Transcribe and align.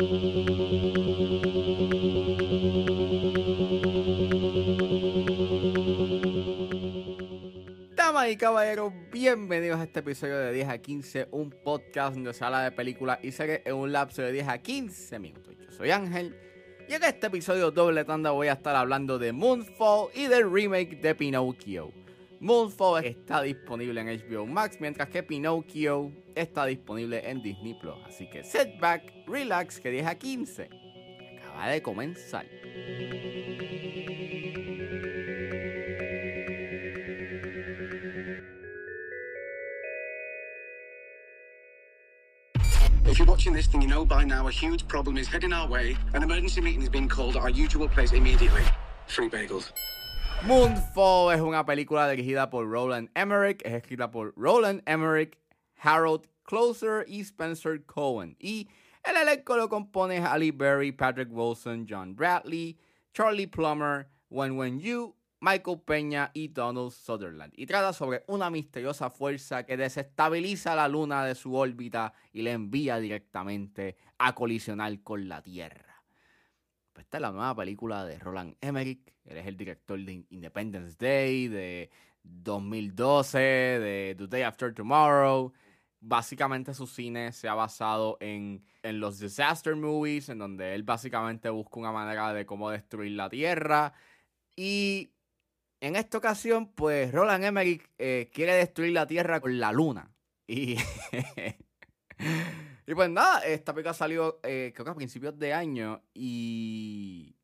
Damas 0.00 0.12
y 8.30 8.36
caballeros, 8.36 8.92
bienvenidos 9.10 9.80
a 9.80 9.82
este 9.82 9.98
episodio 9.98 10.38
de 10.38 10.52
10 10.52 10.68
a 10.68 10.78
15, 10.78 11.26
un 11.32 11.50
podcast 11.50 12.14
donde 12.14 12.32
se 12.32 12.44
habla 12.44 12.62
de 12.62 12.70
películas 12.70 13.18
y 13.24 13.32
series 13.32 13.62
en 13.64 13.74
un 13.74 13.90
lapso 13.90 14.22
de 14.22 14.30
10 14.30 14.46
a 14.46 14.58
15 14.58 15.18
minutos. 15.18 15.56
Yo 15.58 15.72
soy 15.72 15.90
Ángel 15.90 16.36
y 16.88 16.94
en 16.94 17.02
este 17.02 17.26
episodio 17.26 17.72
doble 17.72 18.04
tanda 18.04 18.30
voy 18.30 18.46
a 18.46 18.52
estar 18.52 18.76
hablando 18.76 19.18
de 19.18 19.32
Moonfall 19.32 20.10
y 20.14 20.28
del 20.28 20.48
remake 20.48 21.00
de 21.00 21.16
Pinocchio. 21.16 21.90
Moonfall 22.38 23.04
está 23.04 23.42
disponible 23.42 24.00
en 24.00 24.06
HBO 24.06 24.46
Max, 24.46 24.76
mientras 24.78 25.08
que 25.08 25.24
Pinocchio 25.24 26.12
está 26.38 26.66
disponible 26.66 27.22
en 27.28 27.42
Disney 27.42 27.74
Plus. 27.74 27.96
Así 28.06 28.28
que 28.30 28.44
sit 28.44 28.78
back, 28.80 29.02
relax, 29.26 29.80
que 29.80 29.90
10 29.90 30.06
a 30.06 30.14
15 30.14 30.68
acaba 31.38 31.68
de 31.68 31.82
comenzar. 31.82 32.46
If 43.06 43.18
you're 43.18 43.26
watching 43.26 43.52
this, 43.52 43.66
then 43.68 43.80
you 43.80 43.88
know 43.88 44.04
by 44.04 44.24
now 44.24 44.46
a 44.46 44.50
huge 44.50 44.86
problem 44.86 45.16
is 45.16 45.26
heading 45.26 45.52
our 45.52 45.68
way. 45.68 45.96
An 46.14 46.22
emergency 46.22 46.60
meeting 46.60 46.82
is 46.82 46.88
being 46.88 47.08
called 47.08 47.36
at 47.36 47.42
our 47.42 47.50
usual 47.50 47.88
place 47.88 48.12
immediately. 48.12 48.62
Free 49.06 49.28
bagels. 49.28 49.72
Moonfall 50.46 51.32
es 51.32 51.40
una 51.40 51.66
película 51.66 52.08
dirigida 52.08 52.48
por 52.48 52.70
Roland 52.70 53.10
Emmerich, 53.16 53.60
es 53.64 53.72
escrita 53.72 54.12
por 54.12 54.34
Roland 54.36 54.82
Emmerich, 54.86 55.36
Harold 55.80 56.28
Closer 56.44 57.04
y 57.06 57.20
Spencer 57.20 57.84
Cohen. 57.84 58.36
Y 58.38 58.68
el 59.04 59.16
elenco 59.16 59.56
lo 59.56 59.68
compone 59.68 60.20
Halle 60.20 60.52
Berry, 60.52 60.92
Patrick 60.92 61.28
Wilson, 61.30 61.86
John 61.88 62.14
Bradley, 62.14 62.78
Charlie 63.12 63.46
Plummer, 63.46 64.08
Wen 64.30 64.56
Wen 64.56 64.80
Yu, 64.80 65.14
Michael 65.40 65.80
Peña 65.80 66.30
y 66.34 66.48
Donald 66.48 66.90
Sutherland. 66.90 67.52
Y 67.56 67.66
trata 67.66 67.92
sobre 67.92 68.24
una 68.26 68.50
misteriosa 68.50 69.10
fuerza 69.10 69.64
que 69.64 69.76
desestabiliza 69.76 70.74
la 70.74 70.88
luna 70.88 71.24
de 71.24 71.34
su 71.34 71.54
órbita 71.54 72.12
y 72.32 72.42
le 72.42 72.52
envía 72.52 72.98
directamente 72.98 73.96
a 74.18 74.34
colisionar 74.34 75.00
con 75.02 75.28
la 75.28 75.42
Tierra. 75.42 76.02
Pues 76.92 77.06
esta 77.06 77.18
es 77.18 77.22
la 77.22 77.30
nueva 77.30 77.54
película 77.54 78.04
de 78.04 78.18
Roland 78.18 78.56
Emmerich. 78.60 79.14
Él 79.24 79.36
es 79.36 79.46
el 79.46 79.56
director 79.56 79.98
de 80.00 80.24
Independence 80.30 80.96
Day, 80.98 81.46
de 81.46 81.90
2012, 82.24 83.38
de 83.38 84.14
The 84.18 84.26
Day 84.26 84.42
After 84.42 84.74
Tomorrow. 84.74 85.52
Básicamente 86.00 86.74
su 86.74 86.86
cine 86.86 87.32
se 87.32 87.48
ha 87.48 87.54
basado 87.54 88.18
en, 88.20 88.64
en 88.82 89.00
los 89.00 89.18
disaster 89.18 89.74
movies, 89.74 90.28
en 90.28 90.38
donde 90.38 90.74
él 90.74 90.84
básicamente 90.84 91.50
busca 91.50 91.80
una 91.80 91.92
manera 91.92 92.32
de 92.32 92.46
cómo 92.46 92.70
destruir 92.70 93.12
la 93.12 93.28
Tierra. 93.28 93.92
Y 94.54 95.12
en 95.80 95.96
esta 95.96 96.18
ocasión, 96.18 96.72
pues 96.72 97.12
Roland 97.12 97.44
Emmerich 97.44 97.90
eh, 97.98 98.30
quiere 98.32 98.54
destruir 98.54 98.92
la 98.92 99.06
Tierra 99.06 99.40
con 99.40 99.58
la 99.58 99.72
Luna. 99.72 100.12
Y, 100.46 100.76
y 102.86 102.94
pues 102.94 103.10
nada, 103.10 103.40
esta 103.40 103.74
película 103.74 103.94
salió 103.94 104.40
eh, 104.42 104.72
creo 104.74 104.84
que 104.84 104.90
a 104.90 104.94
principios 104.94 105.38
de 105.38 105.52
año 105.52 106.02
y 106.14 107.36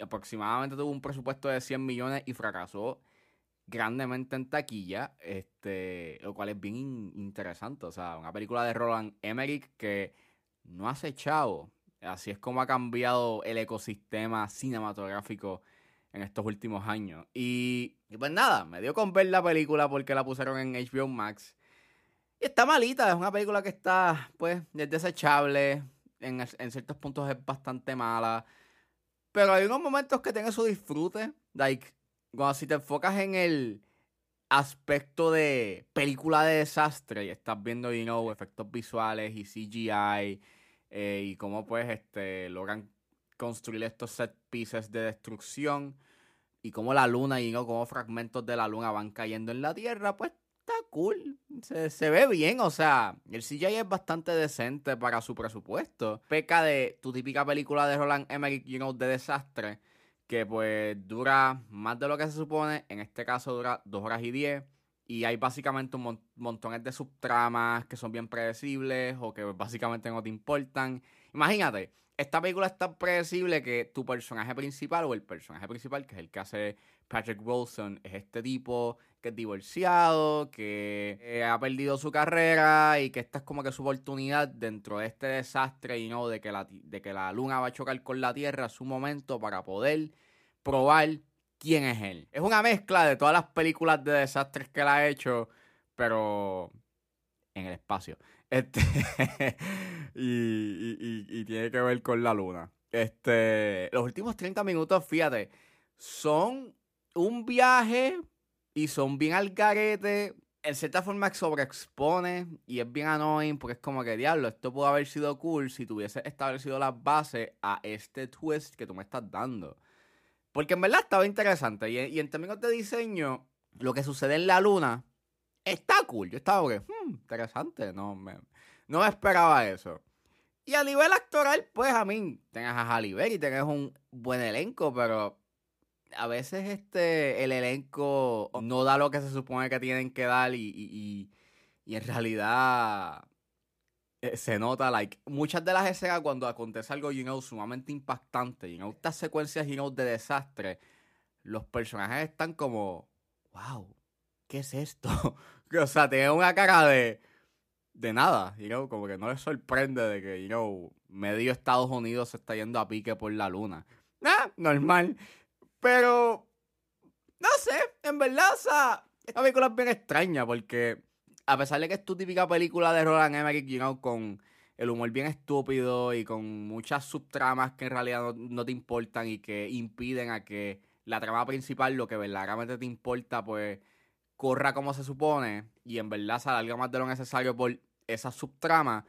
aproximadamente 0.00 0.76
tuvo 0.76 0.90
un 0.90 1.00
presupuesto 1.00 1.48
de 1.48 1.60
100 1.60 1.84
millones 1.84 2.22
y 2.26 2.32
fracasó 2.32 3.00
grandemente 3.66 4.36
en 4.36 4.48
taquilla, 4.48 5.14
este, 5.20 6.18
lo 6.22 6.34
cual 6.34 6.50
es 6.50 6.60
bien 6.60 6.76
in- 6.76 7.12
interesante. 7.16 7.86
O 7.86 7.92
sea, 7.92 8.18
una 8.18 8.32
película 8.32 8.64
de 8.64 8.72
Roland 8.74 9.14
Emmerich 9.22 9.70
que 9.76 10.14
no 10.64 10.88
hace 10.88 11.14
chavo. 11.14 11.70
Así 12.00 12.30
es 12.30 12.38
como 12.38 12.60
ha 12.60 12.66
cambiado 12.66 13.42
el 13.44 13.56
ecosistema 13.58 14.48
cinematográfico 14.50 15.62
en 16.12 16.22
estos 16.22 16.44
últimos 16.44 16.86
años. 16.86 17.26
Y, 17.32 17.96
pues 18.18 18.30
nada, 18.30 18.64
me 18.64 18.80
dio 18.80 18.92
con 18.94 19.12
ver 19.12 19.26
la 19.26 19.42
película 19.42 19.88
porque 19.88 20.14
la 20.14 20.24
pusieron 20.24 20.58
en 20.58 20.74
HBO 20.76 21.08
Max. 21.08 21.56
Y 22.40 22.46
está 22.46 22.66
malita, 22.66 23.08
es 23.08 23.14
una 23.14 23.32
película 23.32 23.62
que 23.62 23.70
está, 23.70 24.30
pues, 24.36 24.62
es 24.74 24.90
desechable. 24.90 25.82
En, 26.20 26.40
en 26.40 26.70
ciertos 26.70 26.96
puntos 26.98 27.30
es 27.30 27.42
bastante 27.44 27.96
mala. 27.96 28.44
Pero 29.32 29.52
hay 29.52 29.64
unos 29.66 29.80
momentos 29.80 30.20
que 30.20 30.32
tiene 30.32 30.52
su 30.52 30.64
disfrute. 30.64 31.32
Like, 31.54 31.92
cuando 32.34 32.54
si 32.54 32.66
te 32.66 32.74
enfocas 32.74 33.18
en 33.18 33.34
el 33.34 33.82
aspecto 34.48 35.30
de 35.30 35.86
película 35.92 36.44
de 36.44 36.56
desastre 36.58 37.24
y 37.24 37.30
estás 37.30 37.62
viendo, 37.62 37.92
you 37.92 38.04
know, 38.04 38.30
efectos 38.30 38.70
visuales 38.70 39.34
y 39.34 39.44
CGI 39.44 40.40
eh, 40.90 41.22
y 41.24 41.36
cómo 41.36 41.66
pues 41.66 41.88
este 41.90 42.48
logran 42.50 42.90
construir 43.36 43.82
estos 43.82 44.12
set 44.12 44.34
pieces 44.50 44.90
de 44.90 45.00
destrucción 45.00 45.96
y 46.62 46.70
cómo 46.70 46.94
la 46.94 47.06
luna 47.06 47.40
y 47.40 47.50
no 47.50 47.66
cómo 47.66 47.84
fragmentos 47.84 48.46
de 48.46 48.56
la 48.56 48.68
luna 48.68 48.90
van 48.90 49.10
cayendo 49.10 49.52
en 49.52 49.60
la 49.60 49.74
tierra, 49.74 50.16
pues 50.16 50.32
está 50.60 50.72
cool. 50.90 51.38
Se, 51.62 51.90
se 51.90 52.10
ve 52.10 52.26
bien, 52.26 52.60
o 52.60 52.70
sea, 52.70 53.16
el 53.30 53.42
CGI 53.42 53.76
es 53.76 53.88
bastante 53.88 54.32
decente 54.32 54.96
para 54.96 55.20
su 55.20 55.34
presupuesto. 55.34 56.22
Peca 56.28 56.62
de 56.62 56.98
tu 57.02 57.12
típica 57.12 57.44
película 57.44 57.86
de 57.86 57.98
Roland 57.98 58.30
Emmerich, 58.30 58.64
you 58.64 58.78
know, 58.78 58.92
de 58.92 59.08
desastre, 59.08 59.80
que 60.26 60.46
pues 60.46 60.96
dura 61.06 61.62
más 61.68 61.98
de 61.98 62.08
lo 62.08 62.16
que 62.18 62.24
se 62.26 62.32
supone. 62.32 62.84
En 62.88 63.00
este 63.00 63.24
caso 63.24 63.52
dura 63.54 63.82
2 63.84 64.02
horas 64.02 64.22
y 64.22 64.30
10. 64.30 64.64
Y 65.06 65.24
hay 65.24 65.36
básicamente 65.36 65.96
un 65.96 66.02
mon- 66.02 66.24
montones 66.36 66.82
de 66.82 66.90
subtramas 66.92 67.84
que 67.86 67.96
son 67.96 68.10
bien 68.12 68.28
predecibles 68.28 69.16
o 69.20 69.34
que 69.34 69.44
básicamente 69.44 70.10
no 70.10 70.22
te 70.22 70.30
importan. 70.30 71.02
Imagínate, 71.34 71.92
esta 72.16 72.40
película 72.40 72.66
es 72.68 72.78
tan 72.78 72.96
predecible 72.96 73.62
que 73.62 73.90
tu 73.94 74.04
personaje 74.06 74.54
principal 74.54 75.04
o 75.04 75.14
el 75.14 75.22
personaje 75.22 75.68
principal, 75.68 76.06
que 76.06 76.14
es 76.14 76.20
el 76.20 76.30
que 76.30 76.40
hace 76.40 76.76
Patrick 77.08 77.40
Wilson, 77.46 78.00
es 78.02 78.14
este 78.14 78.42
tipo 78.42 78.98
que 79.20 79.28
es 79.30 79.36
divorciado, 79.36 80.50
que 80.50 81.18
eh, 81.22 81.44
ha 81.44 81.58
perdido 81.58 81.96
su 81.96 82.10
carrera 82.10 83.00
y 83.00 83.10
que 83.10 83.20
esta 83.20 83.38
es 83.38 83.44
como 83.44 83.62
que 83.62 83.72
su 83.72 83.82
oportunidad 83.82 84.48
dentro 84.48 84.98
de 84.98 85.06
este 85.06 85.26
desastre 85.26 85.98
y 85.98 86.08
no 86.08 86.28
de 86.28 86.40
que, 86.40 86.52
la, 86.52 86.66
de 86.70 87.00
que 87.00 87.12
la 87.14 87.32
luna 87.32 87.60
va 87.60 87.68
a 87.68 87.72
chocar 87.72 88.02
con 88.02 88.20
la 88.20 88.34
tierra, 88.34 88.66
es 88.66 88.72
su 88.72 88.84
momento 88.84 89.38
para 89.40 89.64
poder 89.64 90.10
probar 90.62 91.08
quién 91.58 91.84
es 91.84 92.02
él. 92.02 92.28
Es 92.32 92.40
una 92.42 92.62
mezcla 92.62 93.06
de 93.06 93.16
todas 93.16 93.32
las 93.32 93.44
películas 93.44 94.02
de 94.04 94.12
desastres 94.12 94.68
que 94.68 94.80
él 94.82 94.88
ha 94.88 95.06
hecho, 95.08 95.48
pero 95.94 96.70
en 97.54 97.66
el 97.66 97.72
espacio. 97.74 98.18
Este, 98.50 98.80
y, 100.14 100.22
y- 100.22 100.96
y- 101.00 101.40
y 101.40 101.44
tiene 101.44 101.70
que 101.72 101.80
ver 101.80 102.02
con 102.02 102.22
la 102.22 102.32
luna. 102.34 102.70
Este, 102.92 103.88
los 103.92 104.04
últimos 104.04 104.36
30 104.36 104.62
minutos, 104.62 105.04
fíjate, 105.04 105.48
son 105.96 106.72
un 107.14 107.46
viaje 107.46 108.20
y 108.74 108.88
son 108.88 109.18
bien 109.18 109.32
al 109.32 109.50
garete. 109.50 110.34
En 110.62 110.74
cierta 110.74 111.02
forma 111.02 111.32
sobreexpone 111.32 112.46
y 112.66 112.80
es 112.80 112.90
bien 112.90 113.06
annoying 113.06 113.58
porque 113.58 113.74
es 113.74 113.78
como 113.80 114.02
que, 114.02 114.16
diablo, 114.16 114.48
esto 114.48 114.72
pudo 114.72 114.86
haber 114.86 115.06
sido 115.06 115.38
cool 115.38 115.70
si 115.70 115.84
tuviese 115.84 116.22
establecido 116.24 116.78
las 116.78 117.02
bases 117.02 117.52
a 117.60 117.80
este 117.82 118.28
twist 118.28 118.74
que 118.74 118.86
tú 118.86 118.94
me 118.94 119.02
estás 119.02 119.30
dando. 119.30 119.76
Porque 120.52 120.74
en 120.74 120.80
verdad 120.80 121.00
estaba 121.00 121.26
interesante. 121.26 121.90
Y, 121.90 121.98
y 121.98 122.18
en 122.18 122.30
términos 122.30 122.60
de 122.60 122.70
diseño, 122.70 123.46
lo 123.78 123.92
que 123.92 124.02
sucede 124.02 124.36
en 124.36 124.46
la 124.46 124.60
luna 124.60 125.04
está 125.64 125.96
cool. 126.06 126.30
Yo 126.30 126.38
estaba 126.38 126.66
que, 126.68 126.80
hmm, 126.80 127.10
interesante. 127.10 127.92
No 127.92 128.14
me, 128.14 128.38
no 128.86 129.00
me 129.00 129.08
esperaba 129.08 129.68
eso. 129.68 130.00
Y 130.64 130.74
a 130.74 130.84
nivel 130.84 131.12
actoral, 131.12 131.68
pues 131.74 131.92
a 131.92 132.06
mí, 132.06 132.40
tengas 132.50 132.74
a 132.74 132.94
Halle 132.94 133.12
Berry, 133.12 133.38
tengas 133.38 133.64
un 133.64 133.92
buen 134.10 134.40
elenco, 134.40 134.94
pero 134.94 135.38
a 136.16 136.26
veces 136.26 136.68
este 136.68 137.44
el 137.44 137.52
elenco 137.52 138.50
no 138.62 138.84
da 138.84 138.98
lo 138.98 139.10
que 139.10 139.20
se 139.20 139.30
supone 139.30 139.70
que 139.70 139.80
tienen 139.80 140.10
que 140.12 140.24
dar 140.24 140.54
y, 140.54 140.60
y, 140.70 140.88
y- 140.92 141.30
y 141.86 141.96
en 141.96 142.04
realidad 142.06 143.24
eh, 144.22 144.36
se 144.36 144.58
nota, 144.58 144.90
like, 144.90 145.18
muchas 145.26 145.64
de 145.64 145.72
las 145.72 145.88
escenas 145.88 146.20
cuando 146.20 146.46
acontece 146.48 146.92
algo, 146.92 147.12
you 147.12 147.22
know, 147.24 147.40
sumamente 147.42 147.92
impactante, 147.92 148.70
you 148.70 148.78
know, 148.78 148.90
estas 148.92 149.16
secuencias, 149.16 149.66
you 149.66 149.74
know, 149.74 149.90
de 149.90 150.04
desastre, 150.04 150.80
los 151.42 151.64
personajes 151.66 152.30
están 152.30 152.54
como, 152.54 153.08
wow, 153.52 153.94
¿qué 154.48 154.58
es 154.60 154.74
esto? 154.74 155.08
o 155.80 155.86
sea, 155.86 156.08
tienen 156.10 156.30
una 156.32 156.54
cara 156.54 156.86
de, 156.86 157.20
de 157.94 158.12
nada, 158.12 158.56
you 158.58 158.68
know, 158.68 158.88
como 158.88 159.06
que 159.06 159.18
no 159.18 159.30
les 159.30 159.40
sorprende 159.40 160.02
de 160.02 160.22
que, 160.22 160.42
you 160.42 160.48
know, 160.48 160.92
medio 161.08 161.52
Estados 161.52 161.90
Unidos 161.90 162.30
se 162.30 162.38
está 162.38 162.54
yendo 162.56 162.80
a 162.80 162.88
pique 162.88 163.16
por 163.16 163.32
la 163.32 163.48
luna. 163.48 163.86
Ah, 164.24 164.50
normal. 164.56 165.16
Pero, 165.84 166.48
no 167.40 167.48
sé, 167.58 167.78
en 168.02 168.18
verdad, 168.18 168.54
o 168.54 168.56
sea, 168.56 169.04
esta 169.26 169.42
película 169.42 169.66
es 169.66 169.74
bien 169.74 169.88
extraña 169.88 170.46
porque 170.46 171.02
a 171.44 171.58
pesar 171.58 171.78
de 171.78 171.88
que 171.88 171.94
es 171.94 172.04
tu 172.06 172.16
típica 172.16 172.48
película 172.48 172.90
de 172.94 173.04
Roland 173.04 173.34
Emmerich, 173.34 173.66
you 173.66 173.76
know, 173.76 174.00
con 174.00 174.42
el 174.78 174.88
humor 174.88 175.10
bien 175.10 175.26
estúpido 175.26 176.14
y 176.14 176.24
con 176.24 176.66
muchas 176.66 177.04
subtramas 177.04 177.72
que 177.72 177.84
en 177.84 177.90
realidad 177.90 178.34
no, 178.34 178.64
te 178.64 178.72
importan 178.72 179.28
y 179.28 179.40
que 179.40 179.68
impiden 179.68 180.30
a 180.30 180.42
que 180.42 180.80
la 181.04 181.20
trama 181.20 181.44
principal, 181.44 181.92
lo 181.92 182.06
que 182.06 182.16
verdaderamente 182.16 182.78
te 182.78 182.86
importa, 182.86 183.44
pues 183.44 183.78
corra 184.36 184.72
como 184.72 184.94
se 184.94 185.04
supone 185.04 185.68
y 185.84 185.98
en 185.98 186.08
verdad 186.08 186.38
se 186.38 186.48
más 186.76 186.90
de 186.90 186.98
lo 186.98 187.06
necesario 187.06 187.54
por 187.54 187.78
esa 188.06 188.30
subtrama. 188.30 189.04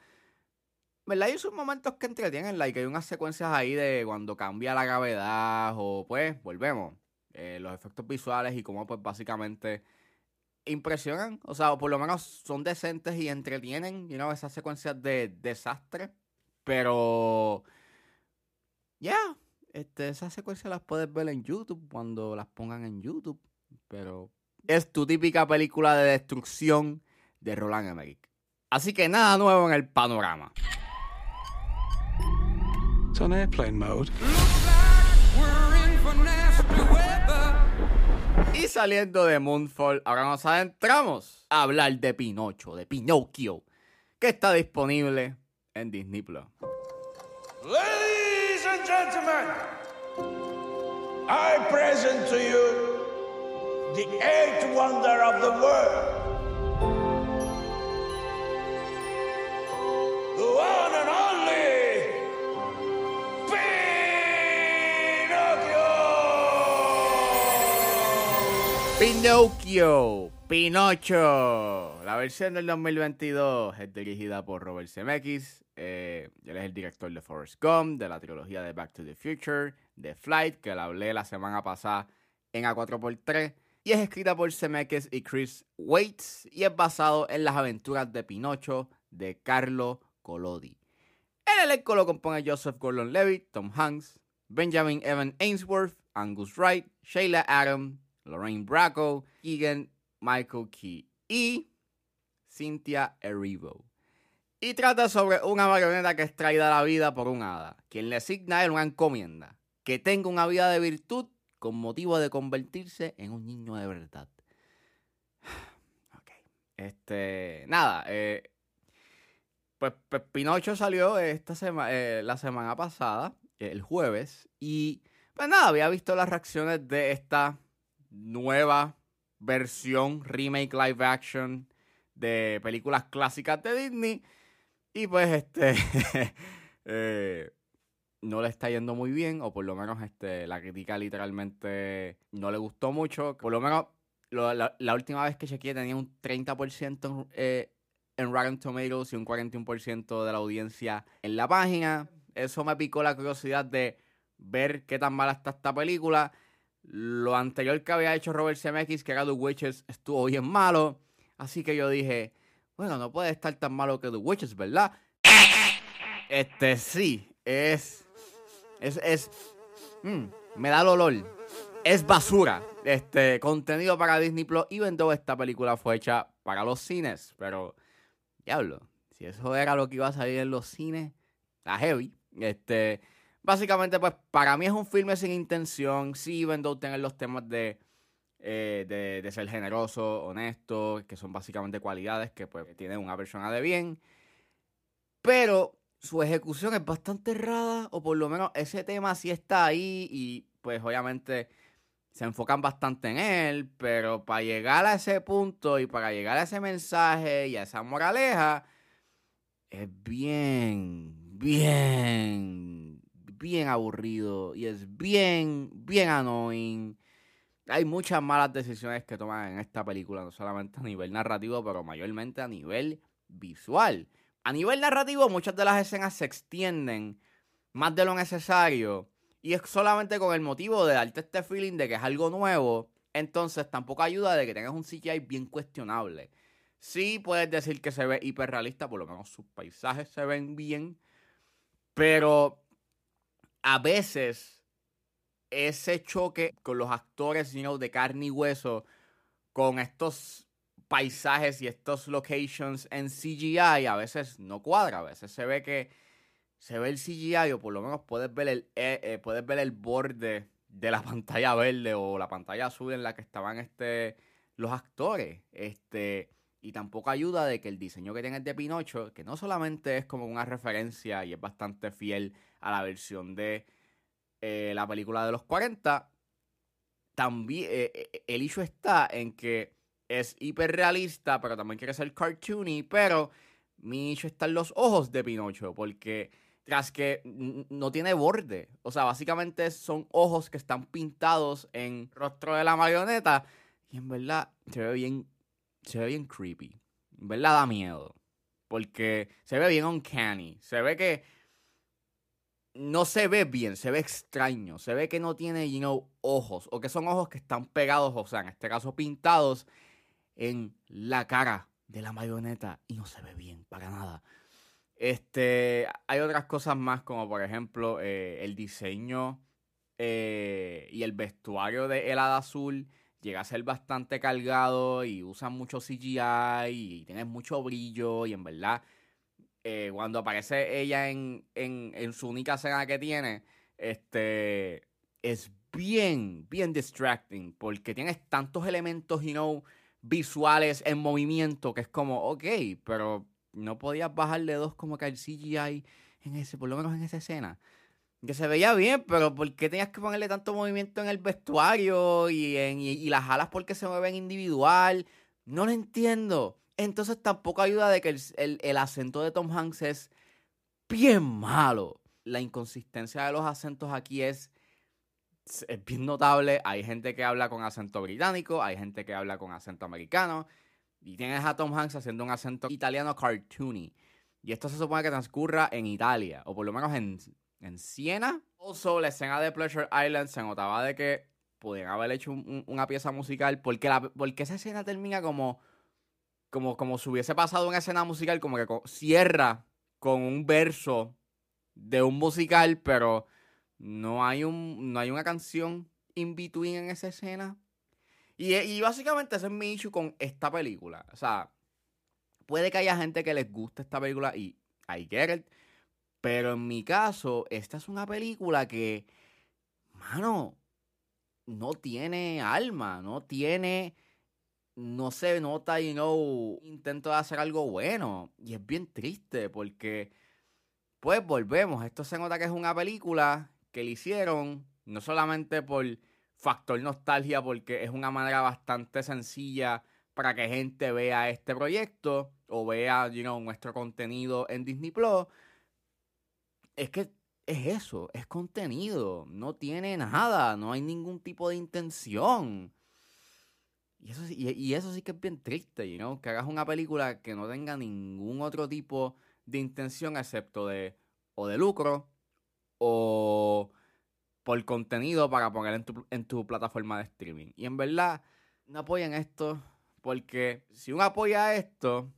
¿Verdad? 1.05 1.29
Hay 1.29 1.37
sus 1.37 1.53
momentos 1.53 1.95
que 1.95 2.07
entretienen, 2.07 2.57
like, 2.57 2.79
hay 2.79 2.85
unas 2.85 3.05
secuencias 3.05 3.51
ahí 3.53 3.73
de 3.73 4.03
cuando 4.05 4.35
cambia 4.35 4.73
la 4.73 4.85
gravedad 4.85 5.73
o 5.77 6.05
pues, 6.07 6.41
volvemos, 6.43 6.95
eh, 7.33 7.59
los 7.61 7.73
efectos 7.73 8.07
visuales 8.07 8.55
y 8.55 8.63
cómo 8.63 8.87
pues 8.87 9.01
básicamente 9.01 9.83
impresionan, 10.65 11.39
o 11.43 11.53
sea, 11.53 11.71
o 11.73 11.77
por 11.77 11.91
lo 11.91 11.99
menos 11.99 12.23
son 12.23 12.63
decentes 12.63 13.15
y 13.15 13.29
entretienen, 13.29 14.09
you 14.09 14.15
know, 14.15 14.31
esas 14.31 14.51
secuencias 14.51 14.99
de 15.01 15.27
desastre, 15.41 16.11
pero, 16.63 17.63
ya, 18.99 19.17
este, 19.73 20.09
esas 20.09 20.33
secuencias 20.33 20.69
las 20.69 20.81
puedes 20.81 21.11
ver 21.11 21.29
en 21.29 21.43
YouTube 21.43 21.87
cuando 21.91 22.35
las 22.35 22.47
pongan 22.47 22.83
en 22.83 23.01
YouTube, 23.01 23.39
pero 23.87 24.31
es 24.67 24.91
tu 24.91 25.05
típica 25.05 25.45
película 25.45 25.95
de 25.95 26.11
destrucción 26.11 27.03
de 27.41 27.55
Roland 27.55 27.89
Emmerich. 27.89 28.27
Así 28.71 28.93
que 28.93 29.07
nada 29.07 29.37
nuevo 29.37 29.67
en 29.67 29.75
el 29.75 29.87
panorama. 29.87 30.51
It's 33.15 33.21
on 33.21 33.31
airplane 33.31 33.79
mode. 33.79 34.09
Y 38.53 38.67
saliendo 38.67 39.25
de 39.25 39.39
Moonfall, 39.39 40.01
ahora 40.03 40.25
nos 40.25 40.45
adentramos 40.45 41.47
a 41.49 41.61
hablar 41.61 41.97
de 42.01 42.13
Pinocho, 42.13 42.75
de 42.75 42.85
Pinocchio, 42.85 43.63
que 44.19 44.27
está 44.27 44.51
disponible 44.51 45.37
en 45.73 45.91
Disney 45.91 46.23
Plus. 46.23 46.43
Ladies 47.63 48.65
and 48.65 48.85
gentlemen, 48.85 49.45
I 51.29 51.65
present 51.69 52.27
to 52.27 52.35
you 52.35 53.95
the 53.95 54.09
eighth 54.21 54.75
wonder 54.75 55.23
of 55.23 55.41
the 55.41 55.51
world. 55.51 56.34
Pinocchio! 69.21 70.29
Pinocho. 70.49 72.03
La 72.03 72.17
versión 72.17 72.53
del 72.53 72.65
2022 72.67 73.79
es 73.79 73.93
dirigida 73.93 74.43
por 74.43 74.61
Robert 74.61 74.89
Zemeckis. 74.89 75.63
eh, 75.77 76.29
él 76.43 76.57
es 76.57 76.65
el 76.65 76.73
director 76.73 77.09
de 77.11 77.21
Forrest 77.21 77.55
Gump, 77.63 77.97
de 77.97 78.09
la 78.09 78.19
trilogía 78.19 78.61
de 78.61 78.73
Back 78.73 78.91
to 78.91 79.05
the 79.05 79.15
Future, 79.15 79.73
de 79.95 80.15
Flight, 80.15 80.59
que 80.59 80.75
la 80.75 80.83
hablé 80.83 81.13
la 81.13 81.23
semana 81.23 81.63
pasada 81.63 82.07
en 82.51 82.65
A4x3. 82.65 83.53
Y 83.85 83.93
es 83.93 83.99
escrita 83.99 84.35
por 84.35 84.51
Zemeckis 84.51 85.07
y 85.09 85.21
Chris 85.21 85.63
Waits 85.77 86.49
y 86.51 86.65
es 86.65 86.75
basado 86.75 87.29
en 87.29 87.45
las 87.45 87.55
aventuras 87.55 88.11
de 88.11 88.23
Pinocho 88.23 88.89
de 89.11 89.39
Carlo 89.41 90.01
Collodi. 90.23 90.77
El 91.45 91.69
elenco 91.71 91.95
lo 91.95 92.05
compone 92.05 92.43
Joseph 92.45 92.75
Gordon-Levitt, 92.77 93.51
Tom 93.53 93.71
Hanks, 93.73 94.19
Benjamin 94.49 95.01
Evan 95.05 95.35
Ainsworth, 95.39 95.95
Angus 96.13 96.57
Wright, 96.57 96.85
Sheila 97.01 97.45
Adam, 97.47 98.01
Lorraine 98.25 98.65
Bracco, 98.65 99.23
Keegan 99.41 99.89
Michael 100.19 100.69
Key 100.69 101.07
y 101.27 101.69
Cynthia 102.49 103.17
Erivo. 103.21 103.85
Y 104.59 104.73
trata 104.73 105.09
sobre 105.09 105.41
una 105.43 105.67
marioneta 105.67 106.15
que 106.15 106.23
es 106.23 106.35
traída 106.35 106.67
a 106.67 106.79
la 106.79 106.83
vida 106.83 107.13
por 107.13 107.27
un 107.27 107.41
hada, 107.43 107.77
quien 107.89 108.09
le 108.09 108.15
asigna 108.15 108.59
a 108.59 108.65
él 108.65 108.71
una 108.71 108.83
encomienda, 108.83 109.57
que 109.83 109.99
tenga 109.99 110.29
una 110.29 110.47
vida 110.47 110.69
de 110.69 110.79
virtud 110.79 111.27
con 111.59 111.75
motivo 111.75 112.17
de 112.19 112.29
convertirse 112.29 113.13
en 113.17 113.31
un 113.31 113.45
niño 113.45 113.75
de 113.75 113.87
verdad. 113.87 114.27
Ok. 116.17 116.31
Este, 116.77 117.65
nada, 117.67 118.03
eh, 118.07 118.51
pues, 119.77 119.93
pues 120.09 120.23
Pinocho 120.31 120.75
salió 120.75 121.19
esta 121.19 121.53
sema- 121.53 121.91
eh, 121.91 122.21
la 122.23 122.37
semana 122.37 122.75
pasada, 122.75 123.35
el 123.59 123.81
jueves, 123.81 124.49
y 124.59 125.03
pues 125.33 125.47
nada, 125.49 125.67
había 125.67 125.89
visto 125.89 126.15
las 126.15 126.29
reacciones 126.29 126.87
de 126.87 127.11
esta 127.11 127.59
nueva 128.15 128.95
versión, 129.39 130.23
remake 130.23 130.73
live 130.73 131.05
action 131.05 131.67
de 132.15 132.59
películas 132.63 133.05
clásicas 133.05 133.61
de 133.61 133.75
Disney. 133.75 134.23
Y 134.93 135.07
pues 135.07 135.29
este 135.29 135.75
eh, 136.85 137.51
no 138.21 138.41
le 138.41 138.47
está 138.47 138.69
yendo 138.69 138.95
muy 138.95 139.11
bien, 139.11 139.41
o 139.41 139.51
por 139.51 139.65
lo 139.65 139.75
menos 139.75 140.01
este, 140.01 140.47
la 140.47 140.61
crítica 140.61 140.97
literalmente 140.97 142.17
no 142.31 142.51
le 142.51 142.57
gustó 142.57 142.91
mucho. 142.91 143.37
Por 143.37 143.51
lo 143.51 143.59
menos 143.59 143.85
la, 144.31 144.93
última 144.93 145.23
vez 145.23 145.35
que 145.35 145.47
chequeé 145.47 145.73
tenía 145.73 145.95
un 145.95 146.15
30% 146.21 147.05
en, 147.05 147.27
eh, 147.33 147.71
en 148.17 148.31
Rotten 148.31 148.59
Tomatoes 148.59 149.13
y 149.13 149.15
un 149.15 149.25
41% 149.25 150.25
de 150.25 150.31
la 150.31 150.37
audiencia 150.37 151.05
en 151.21 151.35
la 151.35 151.47
página. 151.47 152.09
Eso 152.33 152.63
me 152.63 152.75
picó 152.75 153.03
la 153.03 153.15
curiosidad 153.15 153.65
de 153.65 153.97
ver 154.37 154.85
qué 154.85 154.99
tan 154.99 155.13
mala 155.13 155.33
está 155.33 155.51
esta 155.51 155.73
película. 155.73 156.31
Lo 156.87 157.35
anterior 157.35 157.83
que 157.83 157.91
había 157.91 158.15
hecho 158.15 158.31
Robert 158.33 158.57
Zemeckis, 158.57 159.03
que 159.03 159.11
era 159.11 159.25
The 159.25 159.31
Witches, 159.31 159.83
estuvo 159.87 160.25
bien 160.25 160.45
malo. 160.45 160.99
Así 161.37 161.63
que 161.63 161.75
yo 161.75 161.89
dije, 161.89 162.33
bueno, 162.77 162.97
no 162.97 163.11
puede 163.11 163.31
estar 163.31 163.53
tan 163.55 163.73
malo 163.73 163.99
que 163.99 164.11
The 164.11 164.17
Witches, 164.17 164.55
¿verdad? 164.55 164.91
Este 166.29 166.77
sí, 166.77 167.29
es. 167.43 168.05
Es. 168.79 168.99
es 169.03 169.29
mm, 170.03 170.25
me 170.55 170.69
da 170.69 170.81
el 170.81 170.87
olor. 170.87 171.13
Es 171.83 172.05
basura. 172.05 172.63
Este 172.83 173.39
contenido 173.39 173.97
para 173.97 174.19
Disney 174.19 174.43
Plus. 174.43 174.65
Even 174.69 174.97
though 174.97 175.11
esta 175.11 175.37
película 175.37 175.77
fue 175.77 175.95
hecha 175.95 176.27
para 176.43 176.63
los 176.63 176.79
cines. 176.79 177.33
Pero, 177.37 177.75
diablo, 178.43 178.87
si 179.11 179.25
eso 179.25 179.55
era 179.55 179.75
lo 179.75 179.87
que 179.87 179.95
iba 179.95 180.07
a 180.07 180.13
salir 180.13 180.39
en 180.39 180.51
los 180.51 180.65
cines, 180.65 181.13
está 181.57 181.77
heavy. 181.77 182.13
Este. 182.39 183.01
Básicamente, 183.45 183.99
pues, 183.99 184.13
para 184.31 184.57
mí 184.57 184.65
es 184.65 184.71
un 184.71 184.85
filme 184.85 185.15
sin 185.15 185.31
intención. 185.31 186.15
Sí, 186.15 186.45
though 186.45 186.79
tener 186.79 186.99
los 186.99 187.17
temas 187.17 187.47
de. 187.47 187.79
eh, 188.39 188.85
de, 188.89 189.21
de 189.23 189.31
ser 189.31 189.49
generoso, 189.49 190.25
honesto, 190.25 191.03
que 191.07 191.17
son 191.17 191.33
básicamente 191.33 191.79
cualidades 191.79 192.31
que 192.31 192.47
pues 192.47 192.75
tiene 192.77 192.97
una 192.97 193.17
persona 193.17 193.51
de 193.51 193.61
bien. 193.61 193.99
Pero 195.21 195.77
su 195.97 196.21
ejecución 196.21 196.73
es 196.75 196.85
bastante 196.85 197.31
errada, 197.31 197.87
o 197.91 198.01
por 198.01 198.17
lo 198.17 198.29
menos 198.29 198.51
ese 198.53 198.83
tema 198.83 199.15
sí 199.15 199.31
está 199.31 199.65
ahí 199.65 200.07
y 200.11 200.45
pues 200.61 200.81
obviamente 200.83 201.49
se 202.11 202.25
enfocan 202.25 202.61
bastante 202.61 203.09
en 203.09 203.17
él, 203.19 203.69
pero 203.77 204.25
para 204.25 204.43
llegar 204.43 204.85
a 204.85 204.95
ese 204.95 205.21
punto 205.21 205.79
y 205.79 205.87
para 205.87 206.11
llegar 206.13 206.37
a 206.37 206.43
ese 206.43 206.59
mensaje 206.61 207.47
y 207.49 207.57
a 207.57 207.63
esa 207.63 207.83
moraleja, 207.83 208.65
es 209.69 209.87
bien, 210.03 211.13
bien, 211.37 212.84
bien 213.45 213.67
aburrido 213.67 214.55
y 214.55 214.65
es 214.65 214.97
bien, 214.97 215.69
bien 215.71 216.09
annoying. 216.09 216.97
Hay 217.67 217.85
muchas 217.85 218.19
malas 218.19 218.51
decisiones 218.51 219.03
que 219.03 219.19
toman 219.19 219.51
en 219.51 219.59
esta 219.59 219.85
película, 219.85 220.23
no 220.23 220.31
solamente 220.31 220.79
a 220.79 220.83
nivel 220.83 221.11
narrativo, 221.11 221.63
pero 221.63 221.83
mayormente 221.83 222.41
a 222.41 222.47
nivel 222.47 222.99
visual. 223.27 224.07
A 224.43 224.51
nivel 224.51 224.81
narrativo, 224.81 225.29
muchas 225.29 225.55
de 225.55 225.63
las 225.63 225.79
escenas 225.79 226.15
se 226.15 226.25
extienden 226.25 227.19
más 227.71 227.93
de 227.93 228.05
lo 228.05 228.15
necesario. 228.15 229.11
Y 229.43 229.53
es 229.53 229.61
solamente 229.65 230.17
con 230.17 230.33
el 230.33 230.41
motivo 230.41 230.87
de 230.87 230.95
darte 230.95 231.19
este 231.19 231.43
feeling 231.43 231.77
de 231.77 231.87
que 231.87 231.93
es 231.93 232.03
algo 232.03 232.31
nuevo. 232.31 232.89
Entonces 233.13 233.69
tampoco 233.69 234.01
ayuda 234.01 234.35
de 234.35 234.47
que 234.47 234.55
tengas 234.55 234.73
un 234.73 234.83
CGI 234.83 235.19
bien 235.19 235.45
cuestionable. 235.45 236.31
Sí 236.79 237.19
puedes 237.19 237.51
decir 237.51 237.79
que 237.79 237.91
se 237.91 238.07
ve 238.07 238.19
hiperrealista, 238.23 238.89
por 238.89 238.99
lo 238.99 239.05
menos 239.05 239.29
sus 239.29 239.45
paisajes 239.53 240.09
se 240.09 240.25
ven 240.25 240.55
bien. 240.55 240.97
Pero 241.93 242.64
a 243.65 243.79
veces 243.79 244.61
ese 245.49 246.03
choque 246.03 246.53
con 246.61 246.77
los 246.77 246.91
actores 246.91 247.51
de 247.51 247.89
carne 247.89 248.27
y 248.27 248.29
hueso, 248.29 248.85
con 249.53 249.79
estos 249.79 250.47
paisajes 250.87 251.63
y 251.63 251.67
estos 251.67 252.07
locations 252.07 252.87
en 252.91 253.09
CGI, 253.09 253.87
a 253.87 253.95
veces 253.95 254.39
no 254.39 254.61
cuadra, 254.61 254.99
a 254.99 255.01
veces 255.01 255.31
se 255.31 255.47
ve 255.47 255.63
que 255.63 255.89
se 256.59 256.77
ve 256.77 256.89
el 256.89 256.99
CGI 256.99 257.53
o 257.53 257.59
por 257.59 257.73
lo 257.73 257.81
menos 257.81 258.01
puedes 258.01 258.31
ver 258.31 258.49
el, 258.49 258.69
eh, 258.75 258.99
eh, 259.01 259.17
puedes 259.17 259.43
ver 259.43 259.57
el 259.57 259.71
borde 259.71 260.47
de 260.67 260.91
la 260.91 261.01
pantalla 261.01 261.55
verde 261.55 261.95
o 261.95 262.19
la 262.19 262.27
pantalla 262.27 262.67
azul 262.67 262.93
en 262.93 263.01
la 263.01 263.15
que 263.15 263.21
estaban 263.21 263.57
este, 263.57 264.15
los 264.57 264.71
actores. 264.71 265.41
Este, 265.51 266.29
y 266.65 266.71
tampoco 266.71 267.11
ayuda 267.11 267.45
de 267.45 267.61
que 267.61 267.69
el 267.69 267.77
diseño 267.77 268.11
que 268.11 268.23
tiene 268.23 268.39
de 268.39 268.55
Pinocho, 268.55 269.13
que 269.13 269.23
no 269.23 269.37
solamente 269.37 269.97
es 269.97 270.05
como 270.07 270.25
una 270.25 270.45
referencia 270.45 271.23
y 271.23 271.33
es 271.33 271.39
bastante 271.39 271.91
fiel 271.91 272.33
a 272.59 272.71
la 272.71 272.81
versión 272.81 273.35
de 273.35 273.67
eh, 274.41 274.71
la 274.73 274.87
película 274.87 275.23
de 275.27 275.31
los 275.31 275.43
40, 275.43 276.09
también 277.13 277.69
eh, 277.69 277.91
eh, 277.93 278.23
el 278.25 278.41
issue 278.41 278.63
está 278.63 279.07
en 279.11 279.33
que 279.33 279.75
es 280.07 280.35
hiperrealista, 280.39 281.39
pero 281.39 281.55
también 281.55 281.77
quiere 281.77 281.93
ser 281.93 282.11
cartoony, 282.15 282.81
pero 282.81 283.29
mi 283.77 284.13
issue 284.13 284.27
está 284.27 284.47
en 284.47 284.55
los 284.55 284.73
ojos 284.75 285.11
de 285.11 285.23
Pinocho, 285.23 285.75
porque 285.75 286.31
tras 286.63 286.91
que 286.91 287.21
no 287.69 287.91
tiene 287.91 288.15
borde, 288.15 288.69
o 288.81 288.91
sea, 288.91 289.03
básicamente 289.03 289.69
son 289.69 290.07
ojos 290.09 290.49
que 290.49 290.57
están 290.57 290.87
pintados 290.87 291.69
en 291.73 292.09
rostro 292.15 292.55
de 292.55 292.63
la 292.63 292.75
marioneta, 292.75 293.45
y 293.87 293.97
en 293.97 294.07
verdad 294.07 294.49
se 294.71 294.81
ve 294.81 294.93
bien, 294.93 295.27
se 295.85 295.99
ve 295.99 296.07
bien 296.07 296.25
creepy, 296.25 296.81
verdad 297.11 297.53
da 297.53 297.65
miedo. 297.65 298.15
Porque 298.67 299.29
se 299.43 299.59
ve 299.59 299.69
bien 299.69 299.85
uncanny. 299.85 300.57
Se 300.61 300.81
ve 300.81 300.97
que 300.97 301.23
no 302.73 303.05
se 303.05 303.27
ve 303.27 303.45
bien, 303.45 303.77
se 303.77 303.91
ve 303.91 303.99
extraño. 303.99 304.79
Se 304.79 304.93
ve 304.93 305.07
que 305.07 305.19
no 305.19 305.35
tiene, 305.35 305.69
you 305.71 305.79
know, 305.79 306.11
ojos. 306.21 306.67
O 306.71 306.81
que 306.81 306.89
son 306.89 307.07
ojos 307.07 307.29
que 307.29 307.37
están 307.37 307.67
pegados, 307.67 308.13
o 308.15 308.25
sea, 308.25 308.41
en 308.41 308.49
este 308.49 308.67
caso 308.67 308.95
pintados 308.95 309.67
en 310.35 310.75
la 310.87 311.27
cara 311.27 311.69
de 311.87 312.01
la 312.01 312.11
marioneta. 312.11 312.81
Y 312.87 312.95
no 312.95 313.05
se 313.05 313.21
ve 313.21 313.35
bien, 313.35 313.65
para 313.65 313.89
nada. 313.89 314.23
Este, 314.95 315.87
hay 316.07 316.19
otras 316.19 316.45
cosas 316.45 316.75
más, 316.75 317.03
como 317.03 317.27
por 317.27 317.43
ejemplo 317.43 317.99
eh, 318.01 318.43
el 318.43 318.55
diseño 318.55 319.43
eh, 319.97 320.87
y 320.91 321.03
el 321.03 321.11
vestuario 321.11 321.87
de 321.87 322.11
El 322.11 322.19
Hada 322.19 322.37
Azul 322.37 322.89
llega 323.25 323.39
a 323.39 323.43
ser 323.43 323.63
bastante 323.63 324.19
cargado 324.19 325.03
y 325.03 325.23
usa 325.23 325.49
mucho 325.49 325.79
CGI 325.79 326.69
y 326.69 327.03
tiene 327.05 327.25
mucho 327.25 327.63
brillo 327.63 328.27
y 328.27 328.33
en 328.33 328.43
verdad 328.43 328.83
eh, 329.63 329.89
cuando 329.91 330.19
aparece 330.19 330.79
ella 330.79 331.09
en, 331.09 331.43
en, 331.55 332.13
su 332.13 332.29
única 332.29 332.53
escena 332.53 332.85
que 332.85 332.99
tiene, 332.99 333.41
este 333.79 334.83
es 335.23 335.51
bien, 335.73 336.47
bien 336.51 336.71
distracting 336.71 337.53
porque 337.53 337.95
tienes 337.95 338.19
tantos 338.29 338.67
elementos, 338.67 339.23
you 339.23 339.31
know, 339.31 339.63
visuales 340.03 340.83
en 340.85 340.99
movimiento 340.99 341.73
que 341.73 341.81
es 341.81 341.87
como, 341.87 342.29
ok, 342.29 342.43
pero 342.83 343.25
no 343.53 343.79
podías 343.79 344.13
bajarle 344.13 344.53
dos 344.53 344.75
como 344.75 344.99
que 344.99 345.05
al 345.05 345.13
CGI 345.13 345.83
en 346.21 346.35
ese, 346.35 346.59
por 346.59 346.69
lo 346.69 346.77
menos 346.77 346.93
en 346.93 347.01
esa 347.01 347.17
escena. 347.17 347.57
Que 348.25 348.33
se 348.33 348.47
veía 348.47 348.73
bien, 348.73 349.03
pero 349.07 349.35
¿por 349.35 349.53
qué 349.55 349.69
tenías 349.69 349.89
que 349.89 350.01
ponerle 350.01 350.27
tanto 350.27 350.53
movimiento 350.53 351.01
en 351.01 351.07
el 351.07 351.17
vestuario 351.19 352.29
y, 352.29 352.57
en, 352.57 352.79
y, 352.79 353.07
las 353.09 353.29
alas 353.29 353.49
porque 353.49 353.75
se 353.75 353.87
mueven 353.87 354.15
individual? 354.15 355.05
No 355.45 355.65
lo 355.65 355.71
entiendo. 355.71 356.59
Entonces 356.77 357.21
tampoco 357.21 357.61
ayuda 357.61 357.89
de 357.89 358.01
que 358.01 358.09
el, 358.09 358.59
el, 358.61 358.77
acento 358.77 359.21
de 359.21 359.31
Tom 359.31 359.51
Hanks 359.51 359.81
es 359.83 360.11
bien 360.89 361.23
malo. 361.23 362.01
La 362.23 362.39
inconsistencia 362.41 363.25
de 363.25 363.31
los 363.31 363.45
acentos 363.45 363.93
aquí 363.93 364.23
es, 364.23 364.49
es 365.67 365.85
bien 365.85 366.05
notable. 366.05 366.61
Hay 366.65 366.83
gente 366.83 367.15
que 367.15 367.23
habla 367.23 367.49
con 367.49 367.63
acento 367.63 368.01
británico, 368.01 368.63
hay 368.63 368.77
gente 368.77 369.05
que 369.05 369.13
habla 369.13 369.37
con 369.37 369.51
acento 369.51 369.85
americano. 369.85 370.47
Y 370.99 371.17
tienes 371.17 371.45
a 371.45 371.55
Tom 371.55 371.77
Hanks 371.77 371.95
haciendo 371.95 372.23
un 372.23 372.31
acento 372.31 372.67
italiano 372.71 373.15
cartoony. 373.15 373.93
Y 374.41 374.51
esto 374.51 374.69
se 374.69 374.77
supone 374.77 375.03
que 375.03 375.09
transcurra 375.09 375.69
en 375.71 375.85
Italia, 375.85 376.43
o 376.45 376.55
por 376.55 376.65
lo 376.65 376.73
menos 376.73 376.93
en, 376.93 377.19
en 377.59 377.77
Siena. 377.77 378.41
Also, 378.59 378.99
la 378.99 379.09
escena 379.09 379.39
de 379.39 379.51
Pleasure 379.51 379.87
Island 379.91 380.27
se 380.27 380.41
notaba 380.41 380.83
de 380.83 380.95
que 380.95 381.27
pudieran 381.59 381.93
haber 381.93 382.11
hecho 382.11 382.31
una 382.31 382.87
pieza 382.87 383.11
musical, 383.11 383.61
porque, 383.61 383.89
la, 383.89 384.01
porque 384.01 384.43
esa 384.43 384.55
escena 384.55 384.83
termina 384.83 385.21
como, 385.21 385.59
como, 386.49 386.77
como 386.77 386.97
si 386.97 387.09
hubiese 387.09 387.33
pasado 387.35 387.67
una 387.67 387.79
escena 387.79 388.03
musical, 388.03 388.39
como 388.39 388.57
que 388.57 388.67
cierra 388.85 389.65
con 389.99 390.21
un 390.21 390.45
verso 390.45 391.15
de 391.73 392.03
un 392.03 392.19
musical, 392.19 392.77
pero 392.77 393.27
no 393.77 394.25
hay, 394.25 394.43
un, 394.43 394.93
no 394.93 394.99
hay 394.99 395.11
una 395.11 395.23
canción 395.23 395.89
in 396.13 396.35
between 396.35 396.75
en 396.75 396.89
esa 396.89 397.07
escena. 397.07 397.57
Y, 398.37 398.53
y 398.55 398.81
básicamente 398.81 399.35
ese 399.35 399.47
es 399.47 399.51
mi 399.51 399.73
issue 399.73 399.91
con 399.91 400.15
esta 400.19 400.51
película. 400.51 401.05
O 401.11 401.15
sea, 401.15 401.51
puede 402.45 402.71
que 402.71 402.77
haya 402.77 402.97
gente 402.97 403.23
que 403.23 403.33
les 403.33 403.51
guste 403.51 403.81
esta 403.81 403.99
película 403.99 404.35
y 404.35 404.57
I 404.87 405.07
get 405.09 405.35
it. 405.35 405.47
Pero 406.25 406.53
en 406.53 406.65
mi 406.65 406.83
caso, 406.83 407.45
esta 407.51 407.77
es 407.77 407.87
una 407.87 408.07
película 408.07 408.67
que, 408.67 409.05
mano, 409.93 410.57
no 411.45 411.75
tiene 411.75 412.41
alma, 412.41 412.99
no 413.03 413.21
tiene, 413.21 413.93
no 414.73 415.11
se 415.11 415.39
nota, 415.39 415.79
you 415.79 415.93
know, 415.93 416.59
intento 416.63 417.11
de 417.11 417.17
hacer 417.17 417.37
algo 417.37 417.69
bueno. 417.69 418.33
Y 418.39 418.55
es 418.55 418.65
bien 418.65 418.87
triste 418.87 419.51
porque, 419.51 420.09
pues 420.99 421.23
volvemos, 421.23 421.85
esto 421.85 422.03
se 422.03 422.17
nota 422.17 422.39
que 422.39 422.45
es 422.45 422.49
una 422.49 422.73
película 422.73 423.51
que 423.71 423.83
le 423.83 423.91
hicieron 423.91 424.65
no 424.85 425.01
solamente 425.01 425.61
por 425.61 425.85
factor 426.33 426.81
nostalgia, 426.81 427.43
porque 427.43 427.83
es 427.83 427.91
una 427.91 428.09
manera 428.09 428.41
bastante 428.41 429.03
sencilla 429.03 429.83
para 430.15 430.33
que 430.33 430.47
gente 430.47 430.91
vea 430.91 431.29
este 431.29 431.53
proyecto 431.53 432.31
o 432.47 432.65
vea, 432.65 433.09
you 433.09 433.21
know, 433.21 433.39
nuestro 433.39 433.75
contenido 433.75 434.47
en 434.49 434.65
Disney 434.65 434.89
Plus, 434.89 435.27
es 436.75 436.89
que 436.89 437.11
es 437.45 437.67
eso, 437.67 438.09
es 438.13 438.25
contenido, 438.25 439.25
no 439.29 439.55
tiene 439.55 439.97
nada, 439.97 440.57
no 440.57 440.71
hay 440.71 440.81
ningún 440.81 441.19
tipo 441.19 441.49
de 441.49 441.55
intención. 441.55 442.73
Y 443.99 444.11
eso, 444.11 444.21
y, 444.29 444.73
eso 444.73 444.93
sí 444.93 445.01
que 445.01 445.11
es 445.11 445.19
bien 445.19 445.41
triste, 445.41 445.89
you 445.89 445.97
know? 445.97 446.21
que 446.21 446.29
hagas 446.29 446.45
una 446.45 446.65
película 446.65 447.21
que 447.21 447.35
no 447.35 447.47
tenga 447.47 447.77
ningún 447.77 448.41
otro 448.41 448.67
tipo 448.67 449.15
de 449.45 449.59
intención 449.59 450.17
excepto 450.17 450.67
de 450.67 450.97
o 451.35 451.47
de 451.47 451.57
lucro 451.57 452.07
o 452.77 453.71
por 454.43 454.63
contenido 454.65 455.29
para 455.29 455.51
poner 455.51 455.73
en 455.73 455.85
tu, 455.85 456.05
en 456.11 456.25
tu 456.25 456.45
plataforma 456.45 456.97
de 456.97 457.05
streaming. 457.05 457.51
Y 457.55 457.65
en 457.65 457.77
verdad, 457.77 458.21
no 458.67 458.79
apoyan 458.79 459.13
esto 459.13 459.61
porque 460.01 460.63
si 460.71 460.91
uno 460.91 461.03
apoya 461.03 461.55
esto, 461.55 462.13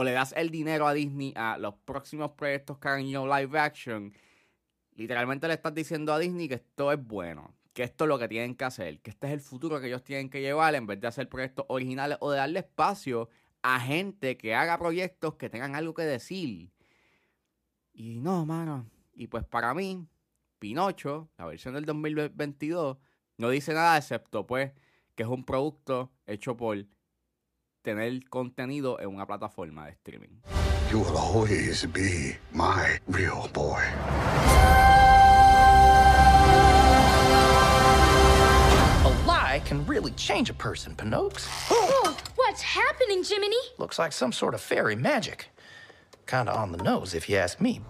o 0.00 0.04
le 0.04 0.12
das 0.12 0.32
el 0.34 0.48
dinero 0.48 0.86
a 0.86 0.94
Disney 0.94 1.34
a 1.36 1.58
los 1.58 1.74
próximos 1.84 2.30
proyectos 2.30 2.78
que 2.78 2.88
hagan 2.88 3.06
yo 3.06 3.26
live 3.26 3.58
action, 3.58 4.14
literalmente 4.94 5.46
le 5.46 5.52
estás 5.52 5.74
diciendo 5.74 6.14
a 6.14 6.18
Disney 6.18 6.48
que 6.48 6.54
esto 6.54 6.90
es 6.90 7.06
bueno, 7.06 7.54
que 7.74 7.82
esto 7.82 8.04
es 8.04 8.08
lo 8.08 8.18
que 8.18 8.26
tienen 8.26 8.54
que 8.54 8.64
hacer, 8.64 9.00
que 9.00 9.10
este 9.10 9.26
es 9.26 9.34
el 9.34 9.40
futuro 9.40 9.78
que 9.78 9.88
ellos 9.88 10.02
tienen 10.02 10.30
que 10.30 10.40
llevar 10.40 10.74
en 10.74 10.86
vez 10.86 10.98
de 11.02 11.06
hacer 11.06 11.28
proyectos 11.28 11.66
originales 11.68 12.16
o 12.22 12.30
de 12.30 12.38
darle 12.38 12.60
espacio 12.60 13.28
a 13.60 13.78
gente 13.78 14.38
que 14.38 14.54
haga 14.54 14.78
proyectos 14.78 15.34
que 15.34 15.50
tengan 15.50 15.76
algo 15.76 15.92
que 15.92 16.04
decir. 16.04 16.70
Y 17.92 18.20
no, 18.20 18.46
mano. 18.46 18.88
Y 19.12 19.26
pues 19.26 19.44
para 19.44 19.74
mí, 19.74 20.08
Pinocho, 20.58 21.28
la 21.36 21.44
versión 21.44 21.74
del 21.74 21.84
2022, 21.84 22.96
no 23.36 23.50
dice 23.50 23.74
nada 23.74 23.98
excepto 23.98 24.46
pues 24.46 24.72
que 25.14 25.24
es 25.24 25.28
un 25.28 25.44
producto 25.44 26.10
hecho 26.26 26.56
por 26.56 26.86
tener 27.82 28.20
contenido 28.28 28.98
en 29.00 29.08
una 29.08 29.26
plataforma 29.26 29.86
de 29.86 29.92
streaming. 29.92 30.42
You 30.90 30.98
will 30.98 31.16
always 31.16 31.86
be 31.86 32.36
my 32.52 32.98
real 33.08 33.48
boy. 33.52 33.82
A 39.04 39.26
lie 39.26 39.62
can 39.64 39.86
really 39.86 40.12
change 40.12 40.50
a 40.50 40.54
person, 40.54 40.94
Pinocchio. 40.96 41.48
Oh, 41.70 42.16
what's 42.36 42.62
happening, 42.62 43.22
Jiminy? 43.22 43.56
Looks 43.78 43.98
like 43.98 44.12
some 44.12 44.32
sort 44.32 44.54
of 44.54 44.60
fairy 44.60 44.96
magic. 44.96 45.48
Kinda 46.26 46.52
on 46.52 46.72
the 46.72 46.82
nose, 46.82 47.14
if 47.14 47.28
you 47.28 47.36
ask 47.36 47.60
me. 47.60 47.80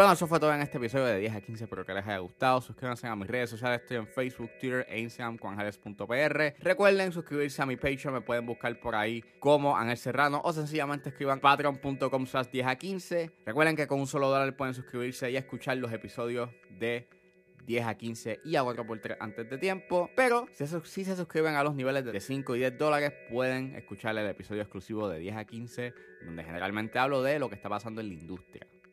Bueno, 0.00 0.14
eso 0.14 0.26
fue 0.26 0.40
todo 0.40 0.54
en 0.54 0.62
este 0.62 0.78
episodio 0.78 1.04
de 1.04 1.18
10 1.18 1.34
a 1.34 1.40
15. 1.42 1.64
Espero 1.64 1.84
que 1.84 1.92
les 1.92 2.02
haya 2.06 2.16
gustado. 2.20 2.62
Suscríbanse 2.62 3.06
a 3.06 3.14
mis 3.14 3.28
redes 3.28 3.50
sociales. 3.50 3.82
Estoy 3.82 3.98
en 3.98 4.06
Facebook, 4.06 4.50
Twitter 4.58 4.86
e 4.88 4.98
Instagram 4.98 5.36
con 5.36 5.52
Ángeles.pr. 5.52 6.54
Recuerden 6.58 7.12
suscribirse 7.12 7.60
a 7.60 7.66
mi 7.66 7.76
Patreon. 7.76 8.14
Me 8.14 8.22
pueden 8.22 8.46
buscar 8.46 8.80
por 8.80 8.94
ahí 8.94 9.22
como 9.38 9.76
Ángel 9.76 9.98
Serrano 9.98 10.40
o 10.42 10.54
sencillamente 10.54 11.10
escriban 11.10 11.38
patreon.com 11.38 12.26
slash 12.26 12.46
10 12.46 12.66
a 12.66 12.76
15. 12.76 13.30
Recuerden 13.44 13.76
que 13.76 13.86
con 13.86 14.00
un 14.00 14.06
solo 14.06 14.30
dólar 14.30 14.56
pueden 14.56 14.72
suscribirse 14.72 15.30
y 15.30 15.36
escuchar 15.36 15.76
los 15.76 15.92
episodios 15.92 16.48
de 16.78 17.06
10 17.66 17.84
a 17.86 17.94
15 17.94 18.40
y 18.42 18.56
a 18.56 18.62
4x3 18.62 19.18
antes 19.20 19.50
de 19.50 19.58
tiempo. 19.58 20.08
Pero 20.16 20.46
si, 20.54 20.66
si, 20.66 21.04
se 21.04 21.14
suscriben 21.14 21.56
a 21.56 21.62
los 21.62 21.74
niveles 21.74 22.06
de 22.06 22.20
5 22.20 22.56
y 22.56 22.60
10 22.60 22.78
dólares, 22.78 23.12
pueden 23.30 23.74
escuchar 23.74 24.16
el 24.16 24.26
episodio 24.26 24.62
exclusivo 24.62 25.10
de 25.10 25.18
10 25.18 25.36
a 25.36 25.44
15, 25.44 25.92
donde 26.24 26.42
generalmente 26.42 26.98
hablo 26.98 27.22
de 27.22 27.38
lo 27.38 27.50
que 27.50 27.56
está 27.56 27.68
pasando 27.68 28.00
en 28.00 28.08
la 28.08 28.14
industria. 28.14 28.66